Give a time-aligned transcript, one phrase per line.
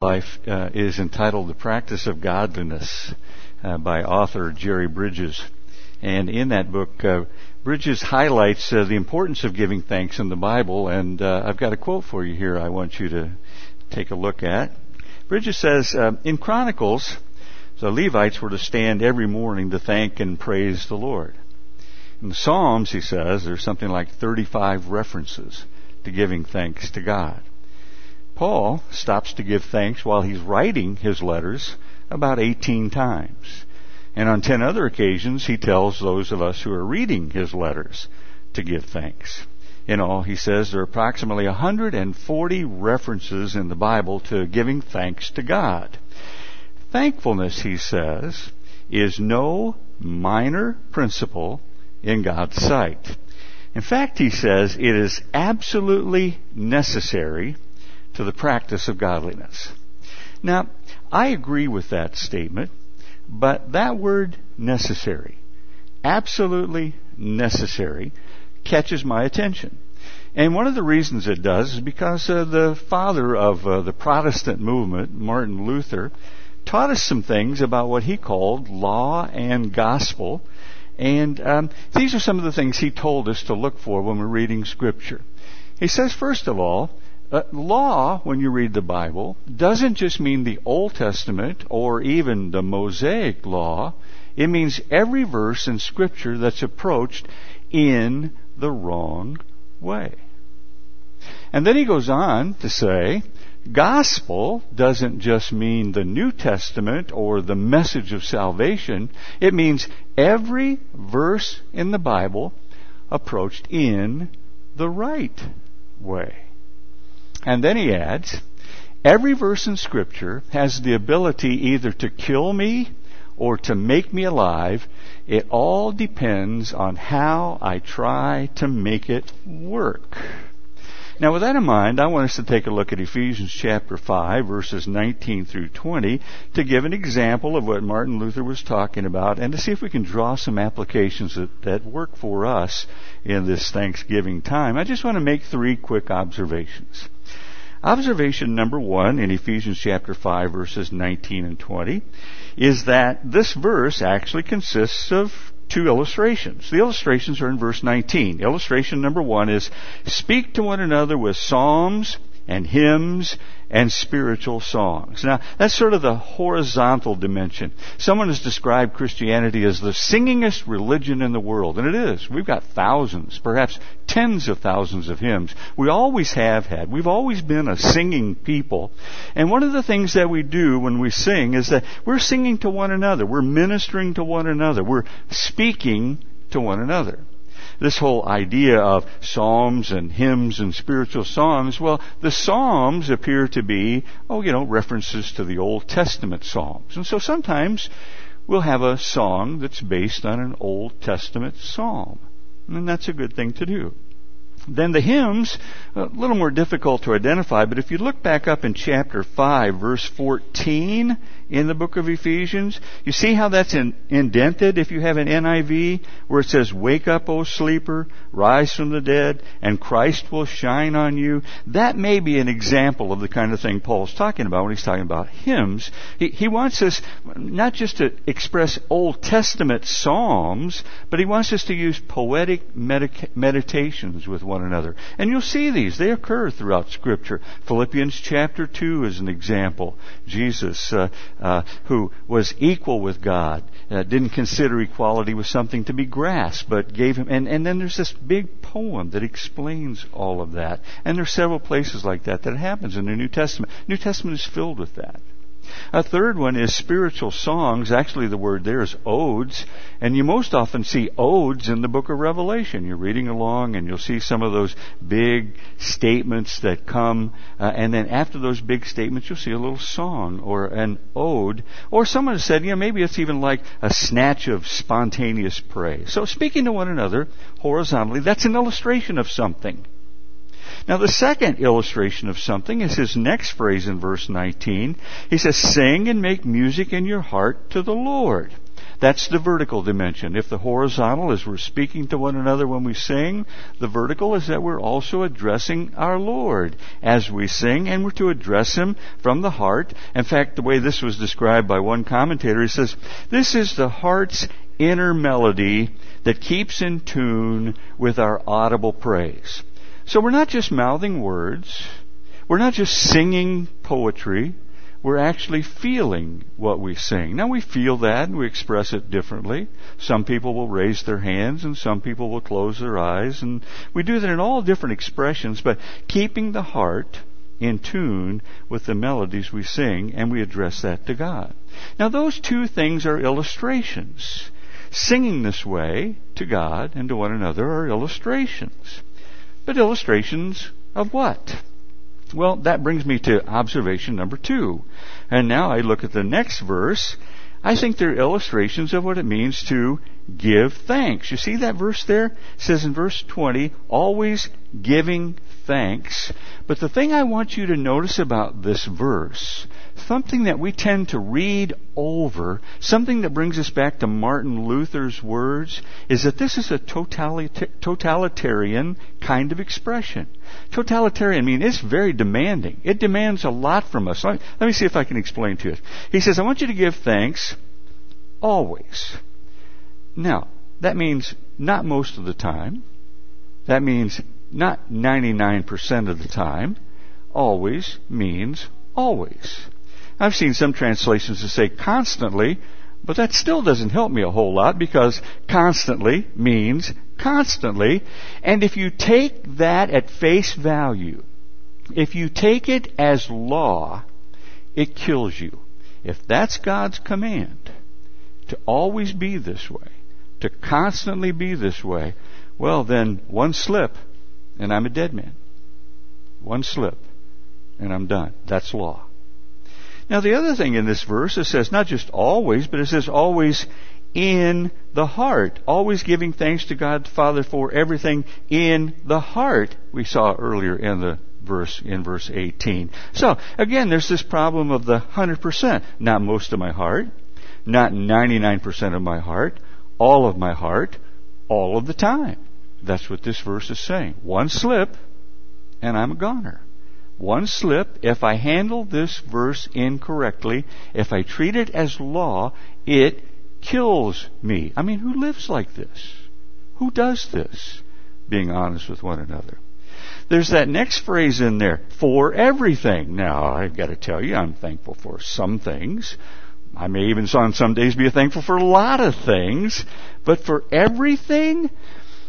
[0.00, 3.12] life uh, is entitled The Practice of Godliness
[3.64, 5.42] uh, by author Jerry Bridges.
[6.00, 7.24] And in that book, uh,
[7.64, 10.86] Bridges highlights uh, the importance of giving thanks in the Bible.
[10.86, 13.32] And uh, I've got a quote for you here I want you to
[13.90, 14.70] take a look at.
[15.26, 17.16] Bridges says, uh, In Chronicles,
[17.80, 21.34] the Levites were to stand every morning to thank and praise the Lord.
[22.22, 25.64] In the Psalms, he says, there's something like 35 references
[26.04, 27.42] to giving thanks to God.
[28.38, 31.74] Paul stops to give thanks while he's writing his letters
[32.08, 33.64] about 18 times.
[34.14, 38.06] And on 10 other occasions, he tells those of us who are reading his letters
[38.52, 39.44] to give thanks.
[39.88, 45.32] In all, he says there are approximately 140 references in the Bible to giving thanks
[45.32, 45.98] to God.
[46.92, 48.52] Thankfulness, he says,
[48.88, 51.60] is no minor principle
[52.04, 53.16] in God's sight.
[53.74, 57.56] In fact, he says it is absolutely necessary
[58.18, 59.68] to the practice of godliness.
[60.42, 60.68] Now,
[61.12, 62.72] I agree with that statement,
[63.28, 65.38] but that word necessary,
[66.02, 68.10] absolutely necessary,
[68.64, 69.78] catches my attention.
[70.34, 73.92] And one of the reasons it does is because uh, the father of uh, the
[73.92, 76.10] Protestant movement, Martin Luther,
[76.66, 80.42] taught us some things about what he called law and gospel.
[80.98, 84.18] And um, these are some of the things he told us to look for when
[84.18, 85.20] we're reading Scripture.
[85.78, 86.90] He says, first of all,
[87.30, 92.50] uh, law, when you read the Bible, doesn't just mean the Old Testament or even
[92.50, 93.94] the Mosaic law.
[94.36, 97.28] It means every verse in Scripture that's approached
[97.70, 99.38] in the wrong
[99.80, 100.14] way.
[101.52, 103.22] And then he goes on to say,
[103.70, 109.10] gospel doesn't just mean the New Testament or the message of salvation.
[109.40, 112.54] It means every verse in the Bible
[113.10, 114.30] approached in
[114.76, 115.38] the right
[116.00, 116.47] way.
[117.44, 118.40] And then he adds,
[119.04, 122.90] every verse in Scripture has the ability either to kill me
[123.36, 124.86] or to make me alive.
[125.26, 130.16] It all depends on how I try to make it work.
[131.20, 133.96] Now, with that in mind, I want us to take a look at Ephesians chapter
[133.96, 136.20] 5, verses 19 through 20,
[136.54, 139.82] to give an example of what Martin Luther was talking about and to see if
[139.82, 142.86] we can draw some applications that, that work for us
[143.24, 144.76] in this Thanksgiving time.
[144.76, 147.08] I just want to make three quick observations.
[147.82, 152.02] Observation number one in Ephesians chapter 5 verses 19 and 20
[152.56, 155.32] is that this verse actually consists of
[155.68, 156.70] two illustrations.
[156.70, 158.40] The illustrations are in verse 19.
[158.40, 159.70] Illustration number one is
[160.06, 162.16] speak to one another with psalms
[162.48, 163.36] and hymns
[163.70, 165.22] and spiritual songs.
[165.22, 167.72] Now, that's sort of the horizontal dimension.
[167.98, 172.28] Someone has described Christianity as the singingest religion in the world, and it is.
[172.30, 175.54] We've got thousands, perhaps tens of thousands of hymns.
[175.76, 176.90] We always have had.
[176.90, 178.90] We've always been a singing people.
[179.34, 182.58] And one of the things that we do when we sing is that we're singing
[182.58, 183.24] to one another.
[183.24, 184.82] We're ministering to one another.
[184.82, 187.20] We're speaking to one another
[187.80, 193.62] this whole idea of psalms and hymns and spiritual songs, well, the psalms appear to
[193.62, 196.96] be, oh, you know, references to the Old Testament psalms.
[196.96, 197.88] And so sometimes
[198.46, 202.18] we'll have a song that's based on an Old Testament psalm.
[202.68, 203.94] And that's a good thing to do.
[204.68, 205.58] Then the hymns,
[205.94, 209.74] a little more difficult to identify, but if you look back up in chapter 5,
[209.80, 211.16] verse 14,
[211.50, 212.78] in the book of Ephesians.
[213.04, 217.08] You see how that's in, indented if you have an NIV where it says, Wake
[217.08, 221.42] up, O sleeper, rise from the dead, and Christ will shine on you.
[221.68, 224.84] That may be an example of the kind of thing Paul's talking about when he's
[224.84, 225.90] talking about hymns.
[226.18, 227.00] He, he wants us
[227.36, 233.28] not just to express Old Testament psalms, but he wants us to use poetic medica-
[233.34, 234.96] meditations with one another.
[235.18, 235.98] And you'll see these.
[235.98, 237.40] They occur throughout Scripture.
[237.66, 239.98] Philippians chapter 2 is an example.
[240.26, 241.08] Jesus uh,
[241.40, 246.68] uh, who was equal with God, uh, didn't consider equality was something to be grasped,
[246.68, 247.28] but gave him.
[247.28, 250.80] And, and then there's this big poem that explains all of that.
[251.04, 253.72] And there's several places like that that happens in the New Testament.
[253.86, 255.20] New Testament is filled with that.
[255.92, 257.90] A third one is spiritual songs.
[257.90, 259.64] Actually, the word there is odes.
[260.00, 262.86] And you most often see odes in the book of Revelation.
[262.86, 264.76] You're reading along and you'll see some of those
[265.06, 267.34] big statements that come.
[267.58, 271.64] Uh, and then after those big statements, you'll see a little song or an ode.
[271.90, 276.12] Or someone has said, you know, maybe it's even like a snatch of spontaneous praise.
[276.12, 277.28] So speaking to one another
[277.60, 279.84] horizontally, that's an illustration of something.
[280.88, 284.96] Now, the second illustration of something is his next phrase in verse 19.
[285.28, 288.54] He says, Sing and make music in your heart to the Lord.
[288.98, 290.34] That's the vertical dimension.
[290.34, 293.44] If the horizontal is we're speaking to one another when we sing,
[293.78, 298.30] the vertical is that we're also addressing our Lord as we sing, and we're to
[298.30, 299.92] address Him from the heart.
[300.14, 302.96] In fact, the way this was described by one commentator, he says,
[303.30, 304.48] this is the heart's
[304.78, 305.90] inner melody
[306.24, 309.62] that keeps in tune with our audible praise.
[310.08, 311.86] So we're not just mouthing words.
[312.48, 314.54] We're not just singing poetry
[315.00, 317.36] we're actually feeling what we sing.
[317.36, 319.68] Now we feel that and we express it differently.
[319.98, 323.64] Some people will raise their hands and some people will close their eyes and
[323.94, 325.78] we do that in all different expressions, but
[326.08, 327.20] keeping the heart
[327.60, 331.54] in tune with the melodies we sing and we address that to God.
[331.98, 334.50] Now those two things are illustrations.
[334.90, 339.02] Singing this way to God and to one another are illustrations.
[339.68, 341.62] But illustrations of what?
[342.32, 344.82] Well, that brings me to observation number two.
[345.30, 347.18] And now I look at the next verse.
[347.62, 350.00] I think they're illustrations of what it means to
[350.34, 351.30] give thanks.
[351.30, 352.28] You see that verse there?
[352.28, 354.48] It says in verse 20, always
[354.80, 355.36] giving
[355.66, 356.32] thanks.
[356.66, 359.66] But the thing I want you to notice about this verse,
[360.06, 365.22] something that we tend to read over, something that brings us back to Martin Luther's
[365.22, 370.26] words, is that this is a totalitarian kind of expression.
[370.72, 372.80] Totalitarian, I mean, it's very demanding.
[372.84, 374.24] It demands a lot from us.
[374.24, 375.76] Let me see if I can explain to you.
[376.12, 377.56] He says, I want you to give thanks
[378.40, 379.16] always.
[380.16, 380.48] Now,
[380.80, 382.82] that means not most of the time.
[383.66, 386.76] That means not 99% of the time.
[387.34, 389.60] Always means always.
[390.20, 392.58] I've seen some translations that say constantly,
[393.04, 398.02] but that still doesn't help me a whole lot because constantly means constantly.
[398.42, 401.22] And if you take that at face value,
[401.94, 404.04] if you take it as law,
[404.74, 405.58] it kills you.
[406.04, 407.70] If that's God's command,
[408.48, 409.88] to always be this way,
[410.40, 412.14] to constantly be this way,
[412.58, 413.94] well, then one slip
[414.58, 415.34] and I'm a dead man.
[416.42, 416.98] One slip
[417.78, 418.34] and I'm done.
[418.46, 419.07] That's law.
[420.10, 423.08] Now, the other thing in this verse, it says not just always, but it says
[423.08, 423.66] always
[424.14, 425.60] in the heart.
[425.66, 430.76] Always giving thanks to God the Father for everything in the heart, we saw earlier
[430.76, 432.90] in the verse, in verse 18.
[433.12, 435.84] So, again, there's this problem of the 100%.
[435.98, 437.06] Not most of my heart,
[437.66, 439.60] not 99% of my heart,
[439.98, 440.96] all of my heart,
[441.48, 442.38] all of the time.
[442.82, 444.14] That's what this verse is saying.
[444.22, 444.96] One slip,
[445.82, 446.60] and I'm a goner.
[447.18, 452.52] One slip, if I handle this verse incorrectly, if I treat it as law,
[452.86, 453.24] it
[453.60, 454.72] kills me.
[454.76, 456.14] I mean, who lives like this?
[456.76, 457.82] Who does this?
[458.28, 459.58] Being honest with one another.
[460.28, 463.16] There's that next phrase in there, for everything.
[463.16, 466.16] Now, I've got to tell you, I'm thankful for some things.
[466.76, 469.84] I may even on some days be thankful for a lot of things,
[470.24, 471.70] but for everything,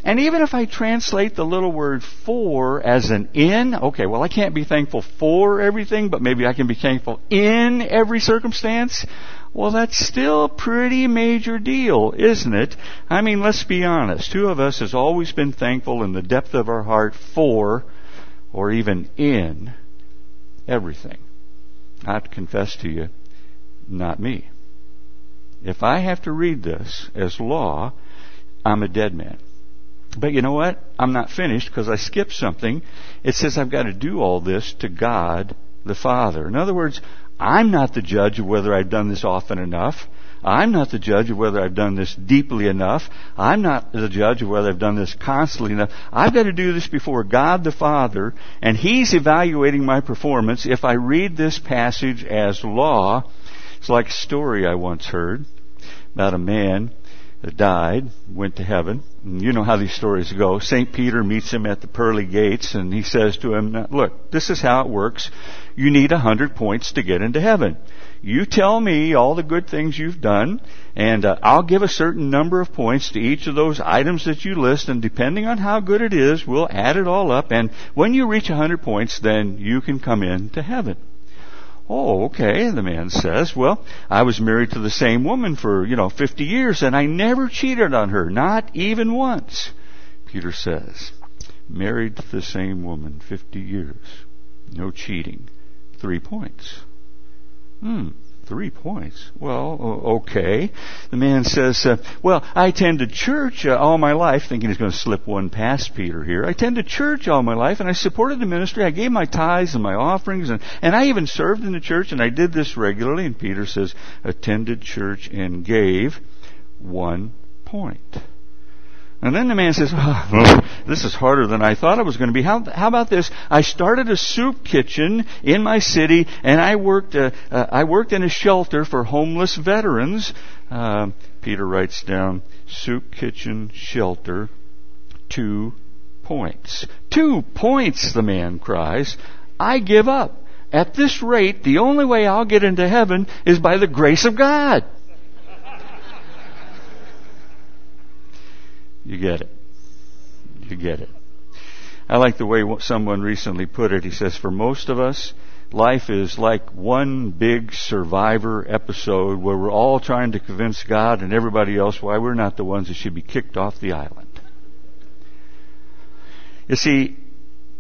[0.04, 4.30] and even if I translate the little word for as an in, okay, well I
[4.30, 9.06] can't be thankful for everything, but maybe I can be thankful in every circumstance.
[9.54, 12.76] Well, that's still a pretty major deal, isn't it?
[13.10, 14.32] I mean, let's be honest.
[14.32, 17.84] Who of us has always been thankful in the depth of our heart for,
[18.54, 19.74] or even in,
[20.68, 21.18] everything?
[22.06, 23.10] I have to confess to you,
[23.88, 24.50] not me.
[25.64, 27.94] If I have to read this as law,
[28.64, 29.40] I'm a dead man.
[30.18, 30.80] But you know what?
[30.98, 32.82] I'm not finished because I skipped something.
[33.24, 36.48] It says I've got to do all this to God the Father.
[36.48, 37.00] In other words,
[37.40, 40.08] I'm not the judge of whether I've done this often enough.
[40.44, 43.10] I'm not the judge of whether I've done this deeply enough.
[43.38, 45.92] I'm not the judge of whether I've done this constantly enough.
[46.12, 50.66] I've got to do this before God the Father, and He's evaluating my performance.
[50.66, 53.30] If I read this passage as law,
[53.80, 55.46] it's like a story I once heard
[56.14, 56.92] about a man
[57.42, 59.02] died, went to heaven.
[59.24, 60.60] And you know how these stories go.
[60.60, 60.92] St.
[60.92, 64.62] Peter meets him at the pearly gates and he says to him, look, this is
[64.62, 65.32] how it works.
[65.76, 67.78] You need a hundred points to get into heaven.
[68.22, 70.60] You tell me all the good things you've done
[70.96, 74.44] and uh, I'll give a certain number of points to each of those items that
[74.44, 77.72] you list and depending on how good it is, we'll add it all up and
[77.94, 80.98] when you reach a hundred points, then you can come into heaven.
[81.90, 83.56] Oh, okay, the man says.
[83.56, 87.08] Well, I was married to the same woman for, you know, 50 years and I
[87.08, 89.72] never cheated on her, not even once.
[90.28, 91.12] Peter says,
[91.68, 94.06] married to the same woman 50 years.
[94.72, 95.50] No cheating.
[95.98, 96.82] Three points.
[97.80, 98.10] Hmm.
[98.50, 99.30] Three points.
[99.40, 99.78] Well,
[100.24, 100.72] okay.
[101.12, 104.90] The man says, uh, well, I attended church uh, all my life, thinking he's going
[104.90, 106.44] to slip one past Peter here.
[106.44, 108.84] I attended church all my life, and I supported the ministry.
[108.84, 112.12] I gave my tithes and my offerings, and, and I even served in the church,
[112.12, 113.28] and I did this regularly.
[113.28, 116.20] And Peter says, attended church and gave.
[116.80, 117.34] one
[117.66, 118.18] point.
[119.22, 122.30] And then the man says, oh, this is harder than I thought it was going
[122.30, 122.42] to be.
[122.42, 123.30] How, how about this?
[123.50, 128.14] I started a soup kitchen in my city and I worked, uh, uh, I worked
[128.14, 130.34] in a shelter for homeless veterans.
[130.72, 131.08] Uh,
[131.42, 134.50] Peter writes down, soup kitchen shelter,
[135.28, 135.74] two
[136.24, 136.88] points.
[137.10, 139.18] Two points, the man cries.
[139.60, 140.38] I give up.
[140.72, 144.38] At this rate, the only way I'll get into heaven is by the grace of
[144.38, 144.86] God.
[149.10, 149.50] You get it.
[150.68, 151.10] You get it.
[152.08, 154.04] I like the way someone recently put it.
[154.04, 155.34] He says, for most of us,
[155.72, 161.34] life is like one big survivor episode where we're all trying to convince God and
[161.34, 164.42] everybody else why we're not the ones that should be kicked off the island.
[166.68, 167.18] You see,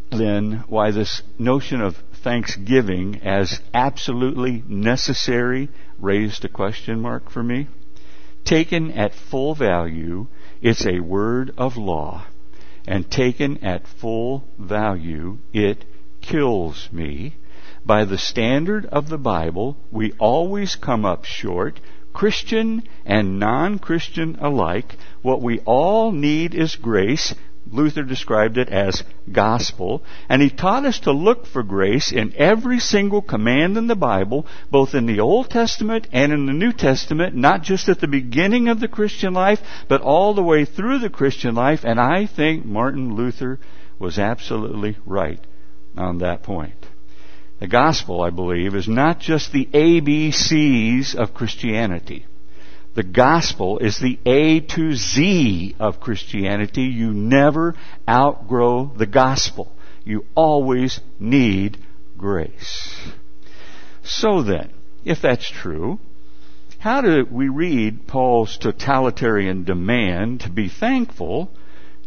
[0.09, 5.69] then, why this notion of thanksgiving as absolutely necessary
[5.99, 7.67] raised a question mark for me.
[8.45, 10.25] Taken at full value,
[10.61, 12.25] it's a word of law.
[12.87, 15.85] And taken at full value, it
[16.21, 17.35] kills me.
[17.85, 21.79] By the standard of the Bible, we always come up short,
[22.13, 24.97] Christian and non-Christian alike.
[25.21, 27.33] What we all need is grace,
[27.71, 32.79] Luther described it as gospel, and he taught us to look for grace in every
[32.79, 37.35] single command in the Bible, both in the Old Testament and in the New Testament,
[37.35, 41.09] not just at the beginning of the Christian life, but all the way through the
[41.09, 43.59] Christian life, and I think Martin Luther
[43.99, 45.39] was absolutely right
[45.95, 46.73] on that point.
[47.59, 52.25] The gospel, I believe, is not just the ABCs of Christianity.
[52.99, 56.81] The gospel is the A to Z of Christianity.
[56.81, 57.75] You never
[58.09, 59.71] outgrow the gospel.
[60.03, 61.77] You always need
[62.17, 62.93] grace.
[64.03, 64.71] So then,
[65.05, 66.01] if that's true,
[66.79, 71.53] how do we read Paul's totalitarian demand to be thankful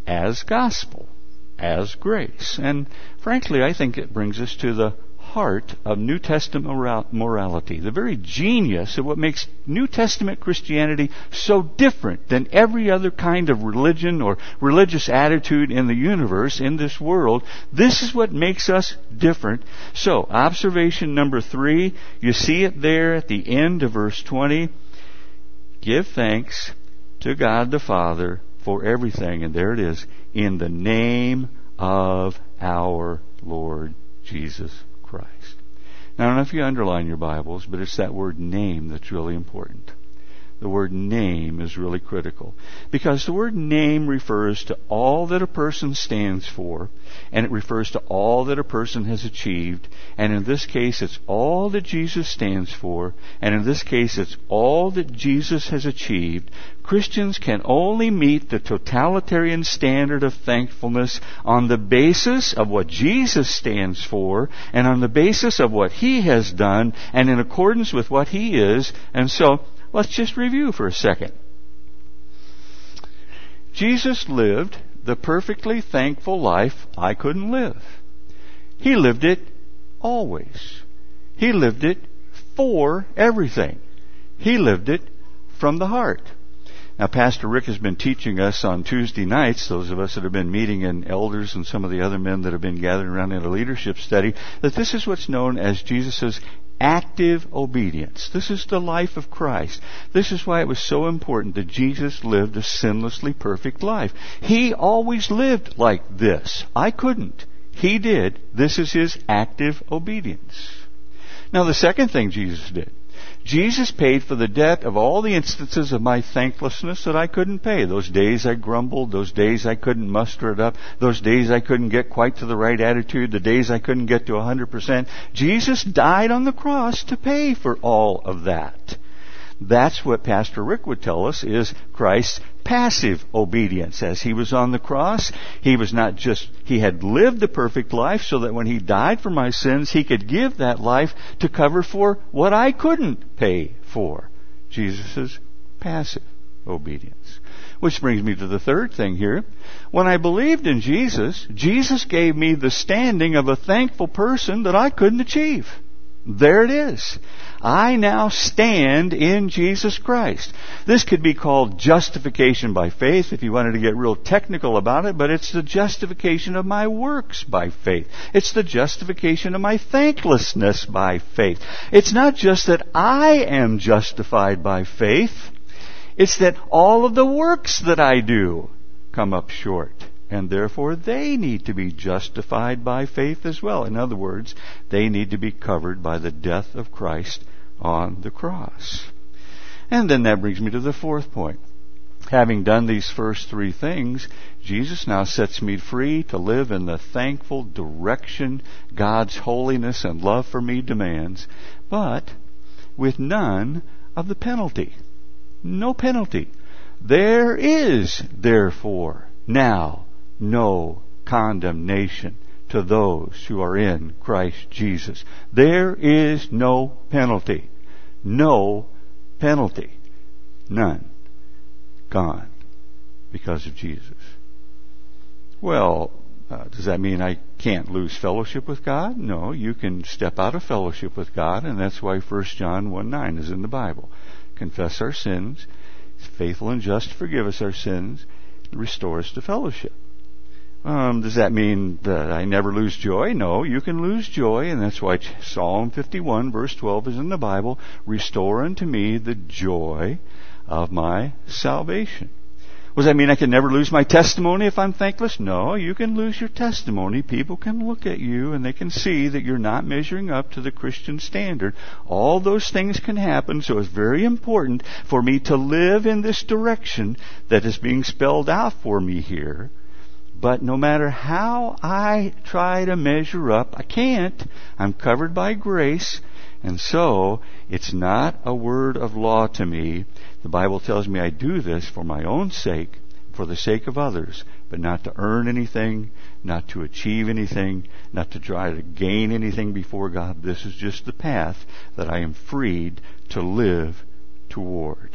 [0.05, 1.09] as gospel,
[1.57, 2.59] as grace?
[2.61, 2.85] And
[3.19, 4.93] frankly, I think it brings us to the
[5.33, 6.67] heart of New Testament
[7.11, 13.09] morality, the very genius of what makes New Testament Christianity so different than every other
[13.09, 17.41] kind of religion or religious attitude in the universe, in this world.
[17.71, 19.63] This is what makes us different.
[19.95, 24.69] So, observation number three, you see it there at the end of verse 20.
[25.81, 26.73] Give thanks
[27.21, 31.49] to God the Father for everything, and there it is, in the name
[31.79, 34.71] of our Lord Jesus
[35.13, 35.57] Christ.
[36.17, 39.11] Now, I don't know if you underline your Bibles, but it's that word name that's
[39.11, 39.93] really important.
[40.63, 42.55] The word name is really critical.
[42.89, 46.89] Because the word name refers to all that a person stands for,
[47.33, 51.19] and it refers to all that a person has achieved, and in this case it's
[51.27, 56.49] all that Jesus stands for, and in this case it's all that Jesus has achieved.
[56.81, 63.53] Christians can only meet the totalitarian standard of thankfulness on the basis of what Jesus
[63.53, 68.09] stands for, and on the basis of what He has done, and in accordance with
[68.09, 69.59] what He is, and so
[69.93, 71.31] Let's just review for a second.
[73.73, 77.81] Jesus lived the perfectly thankful life I couldn't live.
[78.79, 79.39] He lived it
[80.01, 80.81] always.
[81.37, 81.99] He lived it
[82.55, 83.79] for everything.
[84.37, 85.01] He lived it
[85.59, 86.21] from the heart.
[86.99, 90.31] Now, Pastor Rick has been teaching us on Tuesday nights, those of us that have
[90.31, 93.31] been meeting in elders and some of the other men that have been gathering around
[93.31, 96.39] in a leadership study, that this is what's known as Jesus'
[96.83, 98.29] active obedience.
[98.33, 99.81] This is the life of Christ.
[100.13, 104.11] This is why it was so important that Jesus lived a sinlessly perfect life.
[104.41, 106.65] He always lived like this.
[106.75, 107.45] I couldn't.
[107.71, 108.39] He did.
[108.53, 110.69] This is his active obedience.
[111.53, 112.91] Now the second thing Jesus did.
[113.43, 117.59] Jesus paid for the debt of all the instances of my thanklessness that I couldn't
[117.59, 117.85] pay.
[117.85, 121.89] Those days I grumbled, those days I couldn't muster it up, those days I couldn't
[121.89, 125.07] get quite to the right attitude, the days I couldn't get to 100%.
[125.33, 128.97] Jesus died on the cross to pay for all of that.
[129.67, 134.03] That's what Pastor Rick would tell us is Christ's passive obedience.
[134.03, 137.93] As he was on the cross, he was not just, he had lived the perfect
[137.93, 141.49] life so that when he died for my sins, he could give that life to
[141.49, 144.29] cover for what I couldn't pay for.
[144.69, 145.39] Jesus'
[145.79, 146.23] passive
[146.67, 147.39] obedience.
[147.79, 149.43] Which brings me to the third thing here.
[149.91, 154.75] When I believed in Jesus, Jesus gave me the standing of a thankful person that
[154.75, 155.67] I couldn't achieve.
[156.25, 157.19] There it is.
[157.61, 160.53] I now stand in Jesus Christ.
[160.87, 165.05] This could be called justification by faith if you wanted to get real technical about
[165.05, 168.07] it, but it's the justification of my works by faith.
[168.33, 171.59] It's the justification of my thanklessness by faith.
[171.91, 175.51] It's not just that I am justified by faith.
[176.15, 178.69] It's that all of the works that I do
[179.11, 179.93] come up short.
[180.33, 183.83] And therefore they need to be justified by faith as well.
[183.83, 184.55] In other words,
[184.89, 187.45] they need to be covered by the death of Christ
[187.79, 189.11] on the cross.
[189.91, 191.59] And then that brings me to the fourth point.
[192.31, 194.27] Having done these first three things,
[194.63, 198.63] Jesus now sets me free to live in the thankful direction
[198.95, 201.47] God's holiness and love for me demands,
[201.91, 202.31] but
[202.97, 203.83] with none
[204.15, 204.95] of the penalty.
[205.61, 206.49] No penalty.
[206.99, 210.02] There is, therefore, now
[210.43, 212.37] no condemnation
[212.69, 215.23] to those who are in Christ Jesus.
[215.51, 217.69] There is no penalty.
[218.23, 218.87] No
[219.39, 219.91] penalty.
[220.69, 221.09] None.
[222.09, 222.49] Gone.
[223.31, 224.17] Because of Jesus.
[225.61, 226.11] Well,
[226.49, 229.17] uh, does that mean I can't lose fellowship with God?
[229.17, 233.09] No, you can step out of fellowship with God, and that's why 1 John 1
[233.09, 234.09] 9 is in the Bible.
[234.55, 235.65] Confess our sins,
[236.17, 238.25] He's faithful and just forgive us our sins,
[238.71, 239.93] restore us to fellowship.
[240.85, 243.31] Um, does that mean that I never lose joy?
[243.31, 247.37] No, you can lose joy, and that's why Psalm 51, verse 12, is in the
[247.37, 247.79] Bible.
[248.05, 250.19] Restore unto me the joy
[250.67, 252.29] of my salvation.
[252.95, 255.39] Does that mean I can never lose my testimony if I'm thankless?
[255.39, 257.23] No, you can lose your testimony.
[257.23, 260.61] People can look at you and they can see that you're not measuring up to
[260.61, 261.75] the Christian standard.
[262.05, 266.43] All those things can happen, so it's very important for me to live in this
[266.43, 267.17] direction
[267.49, 269.71] that is being spelled out for me here.
[270.43, 274.45] But no matter how I try to measure up, I can't.
[274.77, 276.19] I'm covered by grace.
[276.61, 280.03] And so, it's not a word of law to me.
[280.41, 282.99] The Bible tells me I do this for my own sake,
[283.31, 286.11] for the sake of others, but not to earn anything,
[286.43, 290.43] not to achieve anything, not to try to gain anything before God.
[290.43, 294.03] This is just the path that I am freed to live
[294.49, 295.11] toward.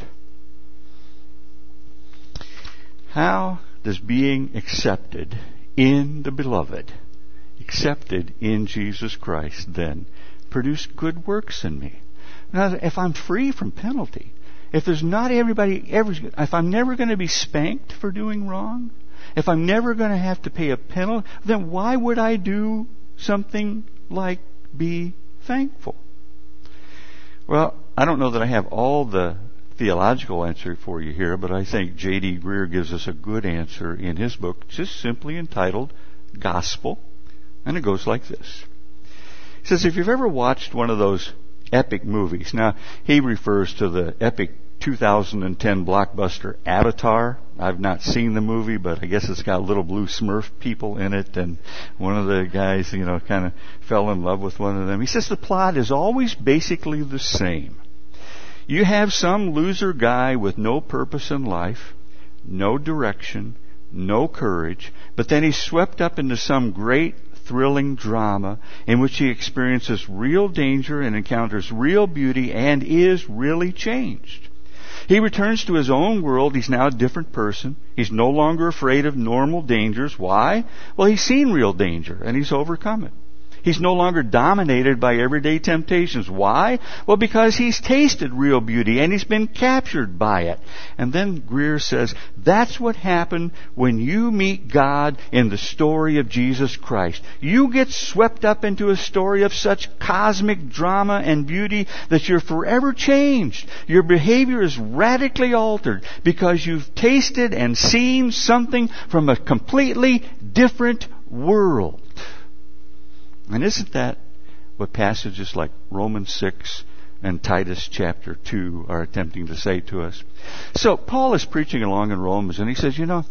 [3.11, 5.37] How does being accepted
[5.77, 6.91] in the beloved,
[7.59, 10.05] accepted in Jesus Christ, then
[10.49, 12.01] produce good works in me?
[12.51, 14.33] Now, if I'm free from penalty,
[14.71, 18.91] if there's not everybody ever, if I'm never going to be spanked for doing wrong,
[19.35, 22.87] if I'm never going to have to pay a penalty, then why would I do
[23.17, 24.39] something like
[24.75, 25.13] be
[25.45, 25.95] thankful?
[27.47, 29.37] Well, I don't know that I have all the
[29.79, 32.39] theological answer for you here, but I think J.D.
[32.39, 35.93] Greear gives us a good answer in his book, just simply entitled
[36.37, 36.99] Gospel.
[37.65, 38.65] And it goes like this.
[39.61, 41.33] He says, if you've ever watched one of those
[41.71, 42.53] epic movies.
[42.53, 47.37] Now, he refers to the epic 2010 blockbuster Avatar.
[47.57, 51.13] I've not seen the movie, but I guess it's got little blue Smurf people in
[51.13, 51.57] it, and
[51.97, 53.53] one of the guys, you know, kind of
[53.87, 55.01] fell in love with one of them.
[55.01, 57.75] He says the plot is always basically the same.
[58.69, 61.95] You have some loser guy with no purpose in life,
[62.45, 63.55] no direction,
[63.91, 69.27] no courage, but then he's swept up into some great thrilling drama in which he
[69.27, 74.49] experiences real danger and encounters real beauty and is really changed.
[75.07, 76.53] He returns to his own world.
[76.53, 77.75] He's now a different person.
[77.95, 80.19] He's no longer afraid of normal dangers.
[80.19, 80.63] Why?
[80.95, 83.13] Well, he's seen real danger and he's overcome it.
[83.63, 86.29] He's no longer dominated by everyday temptations.
[86.29, 86.79] Why?
[87.07, 90.59] Well, because he's tasted real beauty and he's been captured by it.
[90.97, 96.29] And then Greear says, that's what happened when you meet God in the story of
[96.29, 97.21] Jesus Christ.
[97.39, 102.39] You get swept up into a story of such cosmic drama and beauty that you're
[102.39, 103.69] forever changed.
[103.87, 111.07] Your behavior is radically altered because you've tasted and seen something from a completely different
[111.29, 112.01] world.
[113.49, 114.17] And isn't that
[114.77, 116.83] what passages like Romans 6
[117.21, 120.23] and Titus chapter 2 are attempting to say to us?
[120.75, 123.25] So Paul is preaching along in Romans and he says, you know,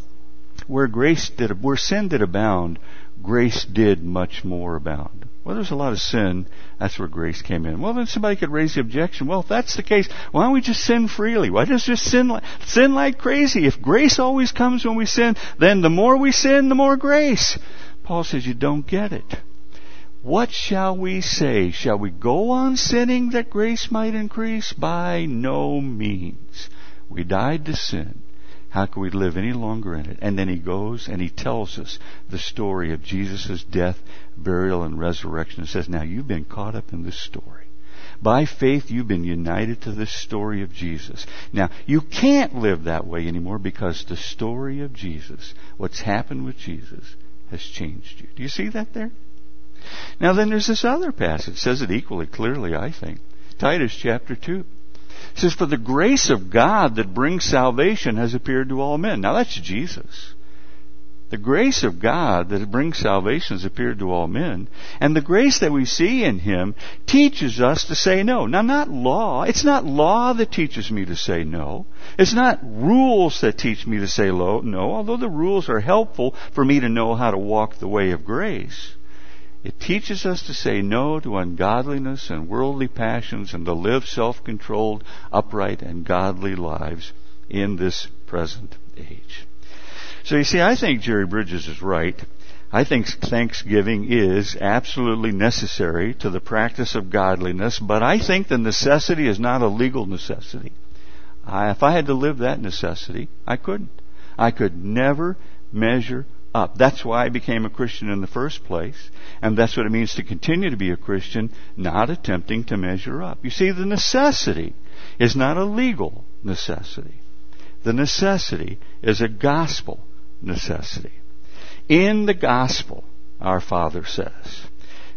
[0.67, 2.79] where grace did, where sin did abound,
[3.23, 5.29] grace did much more abound.
[5.45, 6.47] Well, there's a lot of sin.
[6.79, 7.81] That's where grace came in.
[7.81, 9.29] Well, then somebody could raise the objection.
[9.29, 11.49] Well, if that's the case, why don't we just sin freely?
[11.49, 13.67] Why just just sin like, sin like crazy?
[13.67, 17.59] If grace always comes when we sin, then the more we sin, the more grace.
[18.03, 19.25] Paul says you don't get it.
[20.23, 21.71] What shall we say?
[21.71, 24.73] Shall we go on sinning that grace might increase?
[24.73, 26.69] By no means.
[27.09, 28.23] We died to sin.
[28.71, 30.19] How can we live any longer in it?
[30.21, 33.99] And then he goes and he tells us the story of Jesus' death,
[34.37, 35.61] burial, and resurrection.
[35.61, 37.65] And says, now you've been caught up in this story.
[38.21, 41.27] By faith, you've been united to this story of Jesus.
[41.53, 46.59] Now, you can't live that way anymore because the story of Jesus, what's happened with
[46.59, 47.15] Jesus,
[47.51, 48.29] has changed you.
[48.35, 49.13] Do you see that there?
[50.21, 53.21] Now then there's this other passage, says it equally clearly, I think.
[53.59, 54.61] Titus chapter 2.
[54.61, 59.21] It says, For the grace of God that brings salvation has appeared to all men.
[59.21, 60.35] Now that's Jesus.
[61.31, 64.67] The grace of God that brings salvation has appeared to all men.
[64.99, 66.75] And the grace that we see in Him
[67.07, 68.47] teaches us to say no.
[68.47, 69.43] Now, not law.
[69.43, 71.85] It's not law that teaches me to say no.
[72.19, 76.65] It's not rules that teach me to say no, although the rules are helpful for
[76.65, 78.95] me to know how to walk the way of grace.
[79.65, 85.03] It teaches us to say no to ungodliness and worldly passions and to live self-controlled,
[85.33, 87.13] upright, and godly lives
[87.51, 89.47] in this present age.
[90.23, 92.21] So you see, I think Jerry Bridges is right.
[92.71, 98.59] I think Thanksgiving is absolutely necessary to the practice of godliness, but I think the
[98.59, 100.73] necessity is not a legal necessity.
[101.47, 104.03] I, if I had to live that necessity, I couldn't.
[104.39, 105.37] I could never
[105.73, 106.27] measure
[106.59, 106.77] up.
[106.77, 110.15] That's why I became a Christian in the first place, and that's what it means
[110.15, 113.39] to continue to be a Christian, not attempting to measure up.
[113.43, 114.75] You see, the necessity
[115.19, 117.21] is not a legal necessity.
[117.85, 120.01] The necessity is a gospel
[120.43, 121.13] necessity.
[121.89, 123.05] In the gospel,
[123.41, 124.67] our Father says,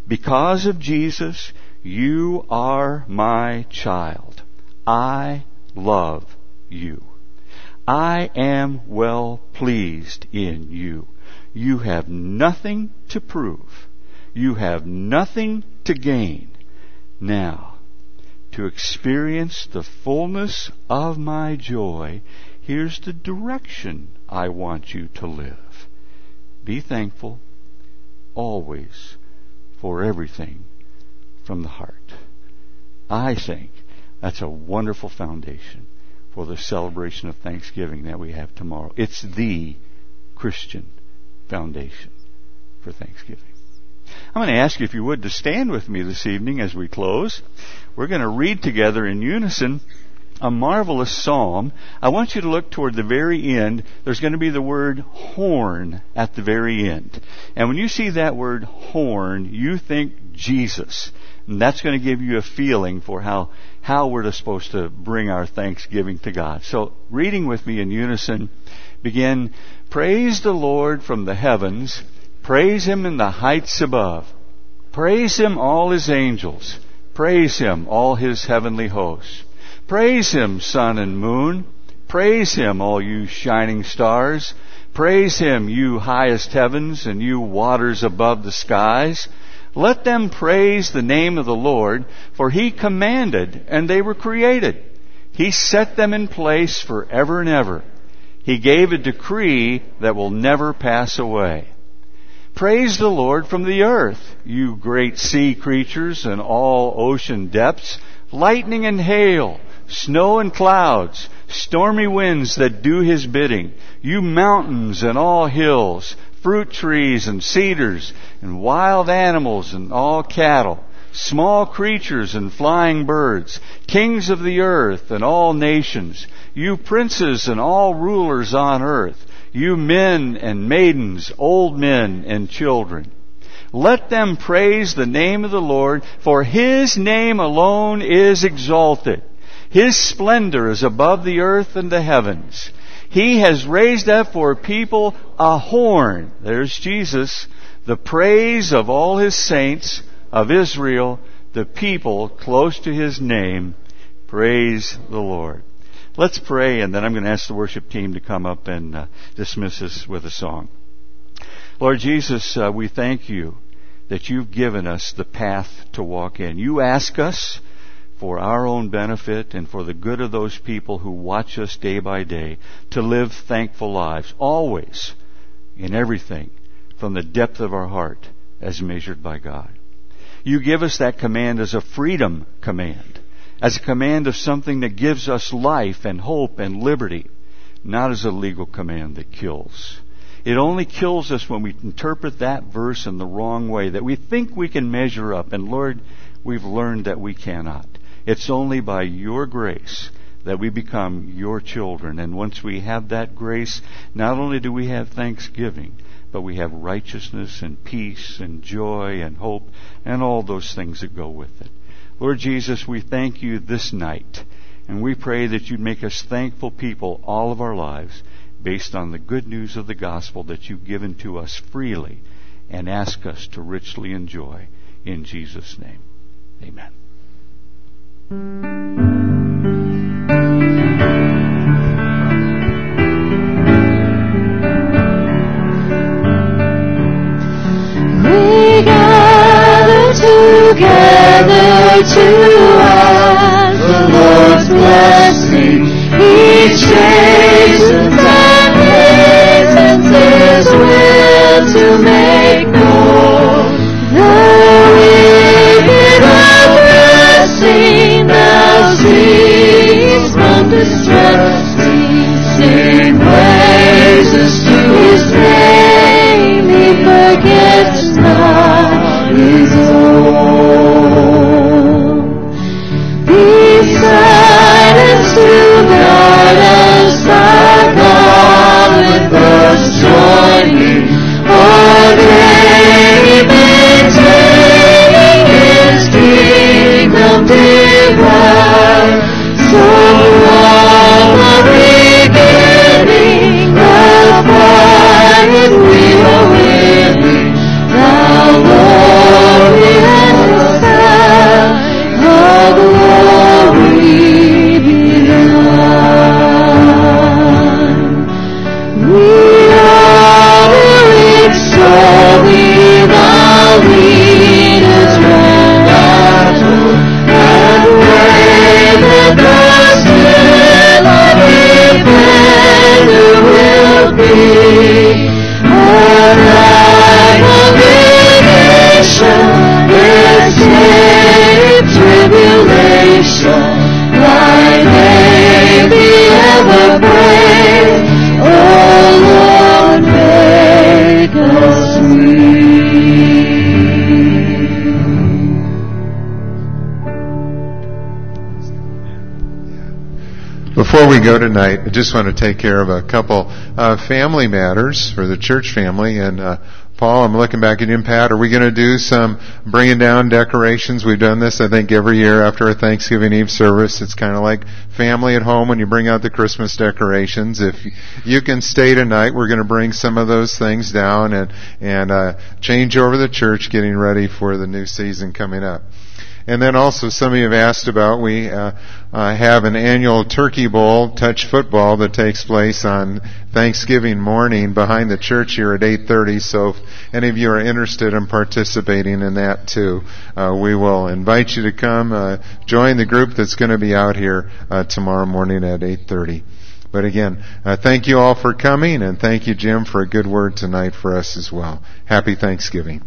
[0.07, 1.51] because of Jesus,
[1.83, 4.41] you are my child.
[4.85, 5.43] I
[5.75, 6.25] love
[6.69, 7.03] you.
[7.87, 11.07] I am well pleased in you.
[11.53, 13.87] You have nothing to prove.
[14.33, 16.49] You have nothing to gain.
[17.19, 17.75] Now,
[18.51, 22.21] to experience the fullness of my joy,
[22.61, 25.87] here's the direction I want you to live.
[26.63, 27.39] Be thankful
[28.33, 29.17] always
[29.79, 30.63] for everything
[31.43, 32.13] from the heart.
[33.09, 33.71] I think
[34.21, 35.87] that's a wonderful foundation
[36.33, 38.93] for the celebration of Thanksgiving that we have tomorrow.
[38.95, 39.75] It's the
[40.35, 40.87] Christian
[41.51, 42.09] foundation
[42.81, 43.43] for Thanksgiving.
[44.33, 46.73] I'm going to ask you, if you would, to stand with me this evening as
[46.73, 47.41] we close.
[47.95, 49.81] We're going to read together in unison
[50.41, 51.71] a marvelous psalm.
[52.01, 53.83] I want you to look toward the very end.
[54.03, 57.21] There's going to be the word horn at the very end.
[57.55, 61.11] And when you see that word horn, you think Jesus.
[61.47, 63.49] And that's going to give you a feeling for how,
[63.81, 66.63] how we're supposed to bring our thanksgiving to God.
[66.63, 68.49] So, reading with me in unison,
[69.03, 69.53] begin,
[69.89, 72.03] Praise the Lord from the heavens.
[72.43, 74.31] Praise Him in the heights above.
[74.91, 76.79] Praise Him, all His angels.
[77.13, 79.43] Praise Him, all His heavenly hosts.
[79.91, 81.65] Praise him, sun and moon.
[82.07, 84.53] Praise him, all you shining stars.
[84.93, 89.27] Praise him, you highest heavens and you waters above the skies.
[89.75, 94.81] Let them praise the name of the Lord, for he commanded and they were created.
[95.33, 97.83] He set them in place forever and ever.
[98.43, 101.67] He gave a decree that will never pass away.
[102.55, 107.97] Praise the Lord from the earth, you great sea creatures and all ocean depths,
[108.31, 115.17] lightning and hail, snow and clouds, stormy winds that do his bidding, you mountains and
[115.17, 122.51] all hills, fruit trees and cedars, and wild animals and all cattle, small creatures and
[122.51, 128.81] flying birds, kings of the earth and all nations, you princes and all rulers on
[128.81, 133.11] earth, you men and maidens, old men and children.
[133.73, 139.23] Let them praise the name of the Lord, for His name alone is exalted.
[139.69, 142.71] His splendor is above the earth and the heavens.
[143.09, 146.31] He has raised up for people a horn.
[146.41, 147.47] There's Jesus.
[147.85, 151.19] The praise of all His saints of Israel,
[151.53, 153.75] the people close to His name.
[154.27, 155.63] Praise the Lord.
[156.17, 158.95] Let's pray and then I'm going to ask the worship team to come up and
[158.95, 160.69] uh, dismiss us with a song.
[161.79, 163.57] Lord Jesus, uh, we thank you
[164.09, 166.57] that you've given us the path to walk in.
[166.57, 167.59] You ask us
[168.19, 171.99] for our own benefit and for the good of those people who watch us day
[171.99, 172.57] by day
[172.91, 175.13] to live thankful lives, always,
[175.75, 176.51] in everything,
[176.99, 178.27] from the depth of our heart
[178.59, 179.71] as measured by God.
[180.43, 183.19] You give us that command as a freedom command,
[183.61, 187.27] as a command of something that gives us life and hope and liberty,
[187.83, 189.99] not as a legal command that kills.
[190.43, 194.15] It only kills us when we interpret that verse in the wrong way, that we
[194.15, 195.53] think we can measure up.
[195.53, 196.01] And Lord,
[196.43, 197.85] we've learned that we cannot.
[198.25, 200.09] It's only by your grace
[200.45, 202.17] that we become your children.
[202.17, 203.81] And once we have that grace,
[204.15, 205.93] not only do we have thanksgiving,
[206.31, 209.67] but we have righteousness and peace and joy and hope
[210.05, 211.69] and all those things that go with it.
[212.19, 214.43] Lord Jesus, we thank you this night.
[214.87, 218.23] And we pray that you'd make us thankful people all of our lives
[218.61, 222.19] based on the good news of the gospel that you've given to us freely
[222.69, 224.67] and ask us to richly enjoy.
[225.05, 226.01] In Jesus' name,
[226.61, 226.91] amen.
[245.51, 245.83] sing.
[245.83, 247.83] He changes
[248.15, 248.71] my
[249.67, 250.90] presence
[351.91, 356.17] just want to take care of a couple uh, family matters for the church family.
[356.17, 356.57] And uh,
[356.97, 358.31] Paul, I'm looking back at you Pat.
[358.31, 361.03] Are we going to do some bringing down decorations?
[361.03, 364.01] We've done this, I think, every year after a Thanksgiving Eve service.
[364.01, 367.59] It's kind of like family at home when you bring out the Christmas decorations.
[367.59, 367.75] If
[368.23, 371.51] you can stay tonight, we're going to bring some of those things down and
[371.81, 375.81] and uh, change over the church, getting ready for the new season coming up.
[376.51, 378.73] And then also some of you have asked about we uh,
[379.13, 383.21] uh, have an annual turkey bowl touch football that takes place on
[383.53, 386.41] Thanksgiving morning behind the church here at 8:30.
[386.41, 386.75] So if
[387.13, 390.01] any of you are interested in participating in that too,
[390.35, 393.95] uh, we will invite you to come uh, join the group that's going to be
[393.95, 396.43] out here uh, tomorrow morning at 8:30.
[396.91, 400.27] But again, uh, thank you all for coming and thank you Jim for a good
[400.27, 401.81] word tonight for us as well.
[402.07, 403.03] Happy Thanksgiving.